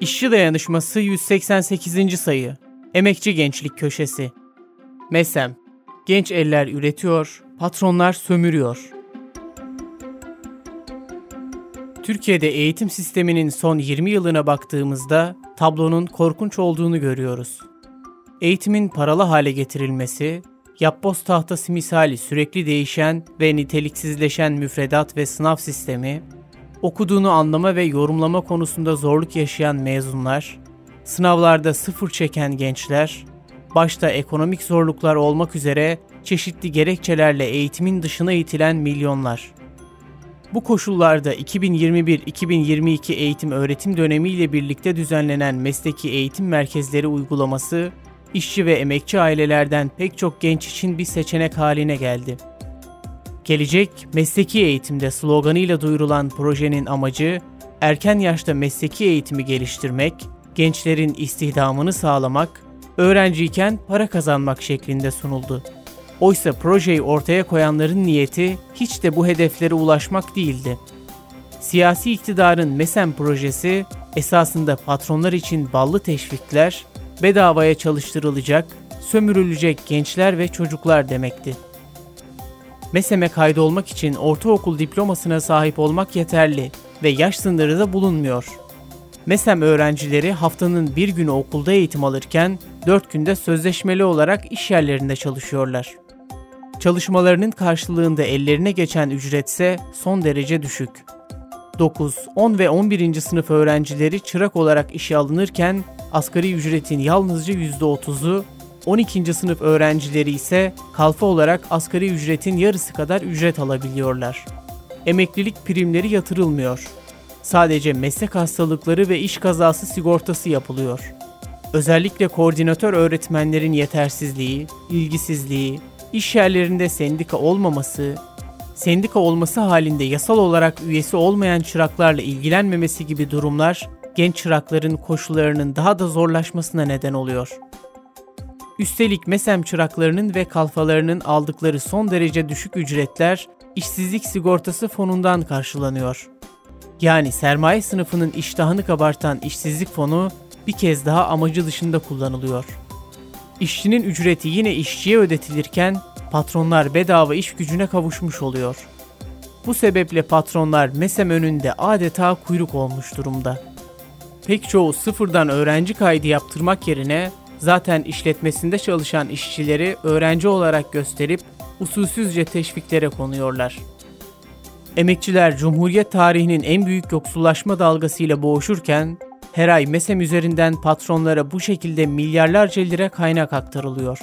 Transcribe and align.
İşçi 0.00 0.30
Dayanışması 0.30 1.00
188. 1.00 2.20
sayı. 2.20 2.56
Emekçi 2.94 3.34
Gençlik 3.34 3.78
Köşesi. 3.78 4.32
MESEM. 5.10 5.56
Genç 6.06 6.32
eller 6.32 6.68
üretiyor, 6.68 7.44
patronlar 7.58 8.12
sömürüyor. 8.12 8.90
Türkiye'de 12.02 12.48
eğitim 12.48 12.90
sisteminin 12.90 13.48
son 13.48 13.78
20 13.78 14.10
yılına 14.10 14.46
baktığımızda 14.46 15.36
tablonun 15.56 16.06
korkunç 16.06 16.58
olduğunu 16.58 17.00
görüyoruz. 17.00 17.60
Eğitimin 18.40 18.88
paralı 18.88 19.22
hale 19.22 19.52
getirilmesi, 19.52 20.42
yapboz 20.80 21.22
tahtası 21.22 21.72
misali 21.72 22.18
sürekli 22.18 22.66
değişen 22.66 23.24
ve 23.40 23.56
niteliksizleşen 23.56 24.52
müfredat 24.52 25.16
ve 25.16 25.26
sınav 25.26 25.56
sistemi, 25.56 26.22
okuduğunu 26.82 27.30
anlama 27.30 27.74
ve 27.74 27.84
yorumlama 27.84 28.40
konusunda 28.40 28.96
zorluk 28.96 29.36
yaşayan 29.36 29.76
mezunlar, 29.76 30.58
sınavlarda 31.04 31.74
sıfır 31.74 32.10
çeken 32.10 32.56
gençler, 32.56 33.24
başta 33.74 34.10
ekonomik 34.10 34.62
zorluklar 34.62 35.14
olmak 35.14 35.56
üzere 35.56 35.98
çeşitli 36.24 36.72
gerekçelerle 36.72 37.44
eğitimin 37.44 38.02
dışına 38.02 38.32
itilen 38.32 38.76
milyonlar. 38.76 39.52
Bu 40.54 40.64
koşullarda 40.64 41.34
2021-2022 41.34 43.12
eğitim 43.12 43.50
öğretim 43.50 43.96
dönemi 43.96 44.30
ile 44.30 44.52
birlikte 44.52 44.96
düzenlenen 44.96 45.54
mesleki 45.54 46.10
eğitim 46.10 46.48
merkezleri 46.48 47.06
uygulaması, 47.06 47.92
işçi 48.34 48.66
ve 48.66 48.74
emekçi 48.74 49.20
ailelerden 49.20 49.90
pek 49.96 50.18
çok 50.18 50.40
genç 50.40 50.66
için 50.68 50.98
bir 50.98 51.04
seçenek 51.04 51.58
haline 51.58 51.96
geldi. 51.96 52.36
Gelecek 53.48 53.90
mesleki 54.14 54.60
eğitimde 54.60 55.10
sloganıyla 55.10 55.80
duyurulan 55.80 56.28
projenin 56.28 56.86
amacı 56.86 57.40
erken 57.80 58.18
yaşta 58.18 58.54
mesleki 58.54 59.04
eğitimi 59.04 59.44
geliştirmek, 59.44 60.14
gençlerin 60.54 61.14
istihdamını 61.14 61.92
sağlamak, 61.92 62.62
öğrenciyken 62.96 63.78
para 63.88 64.06
kazanmak 64.06 64.62
şeklinde 64.62 65.10
sunuldu. 65.10 65.62
Oysa 66.20 66.52
projeyi 66.52 67.02
ortaya 67.02 67.42
koyanların 67.42 68.04
niyeti 68.04 68.58
hiç 68.74 69.02
de 69.02 69.16
bu 69.16 69.26
hedeflere 69.26 69.74
ulaşmak 69.74 70.36
değildi. 70.36 70.78
Siyasi 71.60 72.12
iktidarın 72.12 72.68
MESEM 72.68 73.12
projesi 73.12 73.86
esasında 74.16 74.76
patronlar 74.76 75.32
için 75.32 75.72
ballı 75.72 76.00
teşvikler, 76.00 76.84
bedavaya 77.22 77.74
çalıştırılacak, 77.74 78.66
sömürülecek 79.00 79.86
gençler 79.86 80.38
ve 80.38 80.48
çocuklar 80.48 81.08
demekti. 81.08 81.67
MESEM'e 82.92 83.28
kaydolmak 83.28 83.88
için 83.88 84.14
ortaokul 84.14 84.78
diplomasına 84.78 85.40
sahip 85.40 85.78
olmak 85.78 86.16
yeterli 86.16 86.70
ve 87.02 87.08
yaş 87.08 87.36
sınırı 87.36 87.78
da 87.78 87.92
bulunmuyor. 87.92 88.46
MESEM 89.26 89.62
öğrencileri 89.62 90.32
haftanın 90.32 90.96
bir 90.96 91.08
günü 91.08 91.30
okulda 91.30 91.72
eğitim 91.72 92.04
alırken 92.04 92.58
dört 92.86 93.12
günde 93.12 93.36
sözleşmeli 93.36 94.04
olarak 94.04 94.52
iş 94.52 94.70
yerlerinde 94.70 95.16
çalışıyorlar. 95.16 95.94
Çalışmalarının 96.80 97.50
karşılığında 97.50 98.22
ellerine 98.22 98.70
geçen 98.70 99.10
ücretse 99.10 99.76
son 99.94 100.24
derece 100.24 100.62
düşük. 100.62 100.90
9, 101.78 102.16
10 102.36 102.58
ve 102.58 102.70
11. 102.70 103.20
sınıf 103.20 103.50
öğrencileri 103.50 104.20
çırak 104.20 104.56
olarak 104.56 104.94
işe 104.94 105.16
alınırken 105.16 105.84
asgari 106.12 106.52
ücretin 106.52 106.98
yalnızca 106.98 107.54
%30'u 107.54 108.44
12. 108.88 109.34
sınıf 109.34 109.62
öğrencileri 109.62 110.30
ise 110.30 110.74
kalfa 110.92 111.26
olarak 111.26 111.60
asgari 111.70 112.08
ücretin 112.08 112.56
yarısı 112.56 112.92
kadar 112.92 113.22
ücret 113.22 113.58
alabiliyorlar. 113.58 114.44
Emeklilik 115.06 115.64
primleri 115.64 116.08
yatırılmıyor. 116.08 116.86
Sadece 117.42 117.92
meslek 117.92 118.34
hastalıkları 118.34 119.08
ve 119.08 119.18
iş 119.18 119.38
kazası 119.38 119.86
sigortası 119.86 120.48
yapılıyor. 120.48 121.14
Özellikle 121.72 122.28
koordinatör 122.28 122.94
öğretmenlerin 122.94 123.72
yetersizliği, 123.72 124.66
ilgisizliği, 124.90 125.80
iş 126.12 126.34
yerlerinde 126.34 126.88
sendika 126.88 127.36
olmaması, 127.36 128.14
sendika 128.74 129.18
olması 129.18 129.60
halinde 129.60 130.04
yasal 130.04 130.38
olarak 130.38 130.82
üyesi 130.86 131.16
olmayan 131.16 131.60
çıraklarla 131.60 132.22
ilgilenmemesi 132.22 133.06
gibi 133.06 133.30
durumlar 133.30 133.88
genç 134.16 134.36
çırakların 134.36 134.96
koşullarının 134.96 135.76
daha 135.76 135.98
da 135.98 136.06
zorlaşmasına 136.08 136.84
neden 136.84 137.12
oluyor. 137.12 137.58
Üstelik 138.78 139.26
MESEM 139.26 139.62
çıraklarının 139.62 140.34
ve 140.34 140.44
kalfalarının 140.44 141.20
aldıkları 141.20 141.80
son 141.80 142.10
derece 142.10 142.48
düşük 142.48 142.76
ücretler 142.76 143.48
işsizlik 143.76 144.26
sigortası 144.26 144.88
fonundan 144.88 145.42
karşılanıyor. 145.42 146.30
Yani 147.00 147.32
sermaye 147.32 147.82
sınıfının 147.82 148.30
iştahını 148.30 148.86
kabartan 148.86 149.38
işsizlik 149.38 149.88
fonu 149.88 150.28
bir 150.66 150.72
kez 150.72 151.06
daha 151.06 151.26
amacı 151.26 151.66
dışında 151.66 151.98
kullanılıyor. 151.98 152.64
İşçinin 153.60 154.02
ücreti 154.02 154.48
yine 154.48 154.74
işçiye 154.74 155.18
ödetilirken 155.18 155.96
patronlar 156.30 156.94
bedava 156.94 157.34
iş 157.34 157.54
gücüne 157.54 157.86
kavuşmuş 157.86 158.42
oluyor. 158.42 158.76
Bu 159.66 159.74
sebeple 159.74 160.22
patronlar 160.22 160.88
MESEM 160.88 161.30
önünde 161.30 161.72
adeta 161.72 162.34
kuyruk 162.46 162.74
olmuş 162.74 163.16
durumda. 163.16 163.62
Pek 164.46 164.68
çoğu 164.68 164.92
sıfırdan 164.92 165.48
öğrenci 165.48 165.94
kaydı 165.94 166.26
yaptırmak 166.26 166.88
yerine 166.88 167.30
zaten 167.58 168.02
işletmesinde 168.02 168.78
çalışan 168.78 169.28
işçileri 169.28 169.96
öğrenci 170.02 170.48
olarak 170.48 170.92
gösterip 170.92 171.40
usulsüzce 171.80 172.44
teşviklere 172.44 173.08
konuyorlar. 173.08 173.78
Emekçiler 174.96 175.56
Cumhuriyet 175.56 176.12
tarihinin 176.12 176.62
en 176.62 176.86
büyük 176.86 177.12
yoksullaşma 177.12 177.78
dalgasıyla 177.78 178.42
boğuşurken 178.42 179.18
her 179.52 179.68
ay 179.68 179.86
MESEM 179.86 180.20
üzerinden 180.20 180.80
patronlara 180.80 181.50
bu 181.50 181.60
şekilde 181.60 182.06
milyarlarca 182.06 182.82
lira 182.82 183.08
kaynak 183.08 183.52
aktarılıyor. 183.52 184.18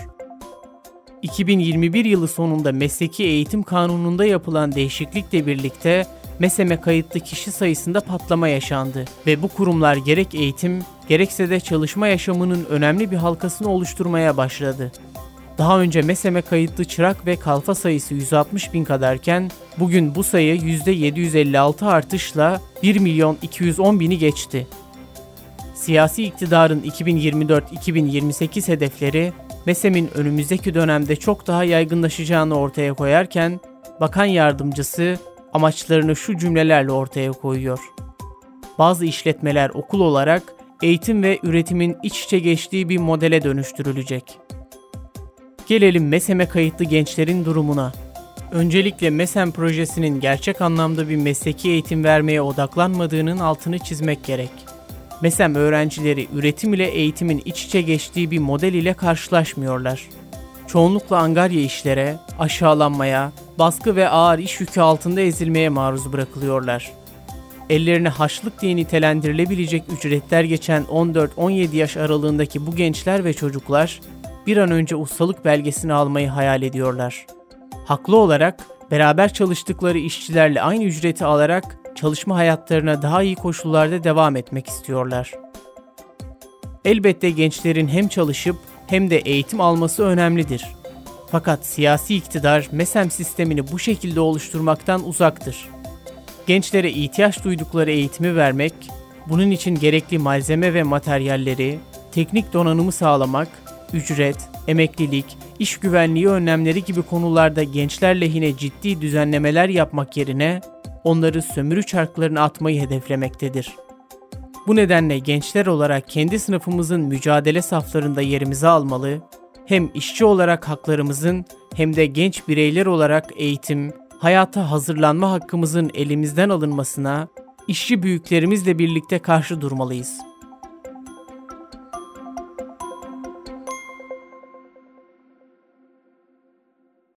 2021 1.22 2.06
yılı 2.06 2.28
sonunda 2.28 2.72
mesleki 2.72 3.24
eğitim 3.24 3.64
kanununda 3.64 4.26
yapılan 4.26 4.72
değişiklikle 4.76 5.48
birlikte 5.48 6.08
MESEM'e 6.40 6.82
kayıtlı 6.82 7.20
kişi 7.20 7.52
sayısında 7.52 8.02
patlama 8.02 8.48
yaşandı 8.48 9.06
ve 9.28 9.42
bu 9.42 9.48
kurumlar 9.48 9.96
gerek 9.96 10.36
eğitim 10.36 10.84
gerekse 11.08 11.50
de 11.50 11.60
çalışma 11.60 12.08
yaşamının 12.08 12.66
önemli 12.70 13.12
bir 13.12 13.18
halkasını 13.18 13.70
oluşturmaya 13.70 14.38
başladı. 14.38 14.92
Daha 15.58 15.80
önce 15.80 16.02
MESEM'e 16.02 16.42
kayıtlı 16.42 16.86
çırak 16.86 17.26
ve 17.26 17.36
kalfa 17.36 17.76
sayısı 17.76 18.14
160 18.14 18.74
bin 18.74 18.84
kadarken 18.84 19.52
bugün 19.78 20.16
bu 20.16 20.24
sayı 20.24 20.56
%756 20.56 21.86
artışla 21.86 22.62
1 22.84 23.00
milyon 23.00 23.38
210 23.42 24.00
bini 24.00 24.18
geçti. 24.18 24.68
Siyasi 25.76 26.24
iktidarın 26.24 26.82
2024-2028 26.82 28.68
hedefleri 28.68 29.34
MESEM'in 29.66 30.10
önümüzdeki 30.16 30.74
dönemde 30.74 31.16
çok 31.16 31.48
daha 31.48 31.64
yaygınlaşacağını 31.64 32.56
ortaya 32.56 32.94
koyarken 32.94 33.60
Bakan 34.02 34.26
Yardımcısı 34.26 35.20
amaçlarını 35.54 36.16
şu 36.16 36.38
cümlelerle 36.38 36.92
ortaya 36.92 37.32
koyuyor. 37.32 37.80
Bazı 38.80 39.06
işletmeler 39.06 39.70
okul 39.70 40.00
olarak 40.00 40.44
eğitim 40.86 41.24
ve 41.24 41.40
üretimin 41.44 41.98
iç 42.04 42.24
içe 42.24 42.40
geçtiği 42.40 42.90
bir 42.90 42.98
modele 42.98 43.44
dönüştürülecek. 43.44 44.40
Gelelim 45.68 46.08
MESEM'e 46.08 46.46
kayıtlı 46.46 46.86
gençlerin 46.86 47.46
durumuna. 47.46 47.94
Öncelikle 48.52 49.10
MESEM 49.10 49.52
projesinin 49.52 50.20
gerçek 50.20 50.62
anlamda 50.62 51.10
bir 51.10 51.16
mesleki 51.16 51.70
eğitim 51.70 52.04
vermeye 52.04 52.42
odaklanmadığının 52.42 53.40
altını 53.40 53.80
çizmek 53.80 54.24
gerek. 54.24 54.52
MESEM 55.22 55.56
öğrencileri 55.56 56.28
üretim 56.34 56.74
ile 56.74 56.88
eğitimin 56.88 57.42
iç 57.46 57.66
içe 57.66 57.82
geçtiği 57.82 58.32
bir 58.32 58.40
model 58.40 58.74
ile 58.74 58.94
karşılaşmıyorlar. 58.94 60.10
Çoğunlukla 60.68 61.18
angarya 61.18 61.62
işlere, 61.62 62.16
aşağılanmaya, 62.40 63.32
baskı 63.60 63.96
ve 63.96 64.10
ağır 64.10 64.40
iş 64.40 64.60
yükü 64.60 64.82
altında 64.82 65.22
ezilmeye 65.22 65.70
maruz 65.70 66.14
bırakılıyorlar. 66.14 66.92
Ellerine 67.70 68.10
haçlık 68.10 68.62
diye 68.62 68.76
nitelendirilebilecek 68.76 69.84
ücretler 69.98 70.44
geçen 70.44 70.84
14-17 70.84 71.76
yaş 71.76 71.98
aralığındaki 71.98 72.68
bu 72.68 72.76
gençler 72.76 73.26
ve 73.26 73.34
çocuklar 73.34 74.00
bir 74.48 74.58
an 74.58 74.72
önce 74.72 74.96
ustalık 74.96 75.46
belgesini 75.46 75.94
almayı 75.94 76.28
hayal 76.28 76.62
ediyorlar. 76.62 77.26
Haklı 77.86 78.16
olarak 78.18 78.60
beraber 78.92 79.34
çalıştıkları 79.34 79.98
işçilerle 79.98 80.62
aynı 80.62 80.84
ücreti 80.84 81.26
alarak 81.26 81.78
çalışma 81.96 82.36
hayatlarına 82.36 83.02
daha 83.02 83.24
iyi 83.24 83.36
koşullarda 83.36 84.04
devam 84.04 84.36
etmek 84.36 84.68
istiyorlar. 84.68 85.32
Elbette 86.86 87.30
gençlerin 87.30 87.88
hem 87.88 88.08
çalışıp 88.08 88.56
hem 88.88 89.10
de 89.10 89.18
eğitim 89.18 89.62
alması 89.62 90.04
önemlidir. 90.04 90.66
Fakat 91.32 91.66
siyasi 91.66 92.16
iktidar 92.16 92.68
MESEM 92.72 93.12
sistemini 93.12 93.72
bu 93.72 93.80
şekilde 93.80 94.20
oluşturmaktan 94.20 95.08
uzaktır. 95.08 95.70
Gençlere 96.48 96.92
ihtiyaç 96.92 97.44
duydukları 97.44 97.92
eğitimi 97.92 98.36
vermek, 98.36 98.74
bunun 99.30 99.52
için 99.52 99.76
gerekli 99.76 100.18
malzeme 100.18 100.74
ve 100.74 100.84
materyalleri, 100.84 101.80
teknik 102.12 102.54
donanımı 102.54 102.92
sağlamak, 102.92 103.48
ücret, 103.94 104.38
emeklilik, 104.68 105.38
iş 105.60 105.78
güvenliği 105.78 106.28
önlemleri 106.28 106.84
gibi 106.84 107.02
konularda 107.02 107.64
gençler 107.64 108.22
lehine 108.22 108.58
ciddi 108.58 109.02
düzenlemeler 109.02 109.70
yapmak 109.70 110.18
yerine 110.18 110.62
onları 111.04 111.42
sömürü 111.42 111.84
çarklarına 111.84 112.44
atmayı 112.44 112.82
hedeflemektedir. 112.82 113.76
Bu 114.68 114.76
nedenle 114.76 115.20
gençler 115.20 115.66
olarak 115.66 116.10
kendi 116.10 116.40
sınıfımızın 116.40 117.02
mücadele 117.02 117.62
saflarında 117.62 118.22
yerimizi 118.22 118.68
almalı, 118.68 119.22
hem 119.66 119.90
işçi 119.94 120.26
olarak 120.26 120.70
haklarımızın 120.70 121.46
hem 121.76 121.96
de 121.96 122.06
genç 122.06 122.48
bireyler 122.48 122.86
olarak 122.86 123.30
eğitim, 123.36 123.94
hayata 124.20 124.72
hazırlanma 124.72 125.32
hakkımızın 125.32 125.92
elimizden 125.94 126.50
alınmasına 126.50 127.28
işçi 127.68 128.04
büyüklerimizle 128.04 128.80
birlikte 128.80 129.20
karşı 129.20 129.62
durmalıyız. 129.62 130.35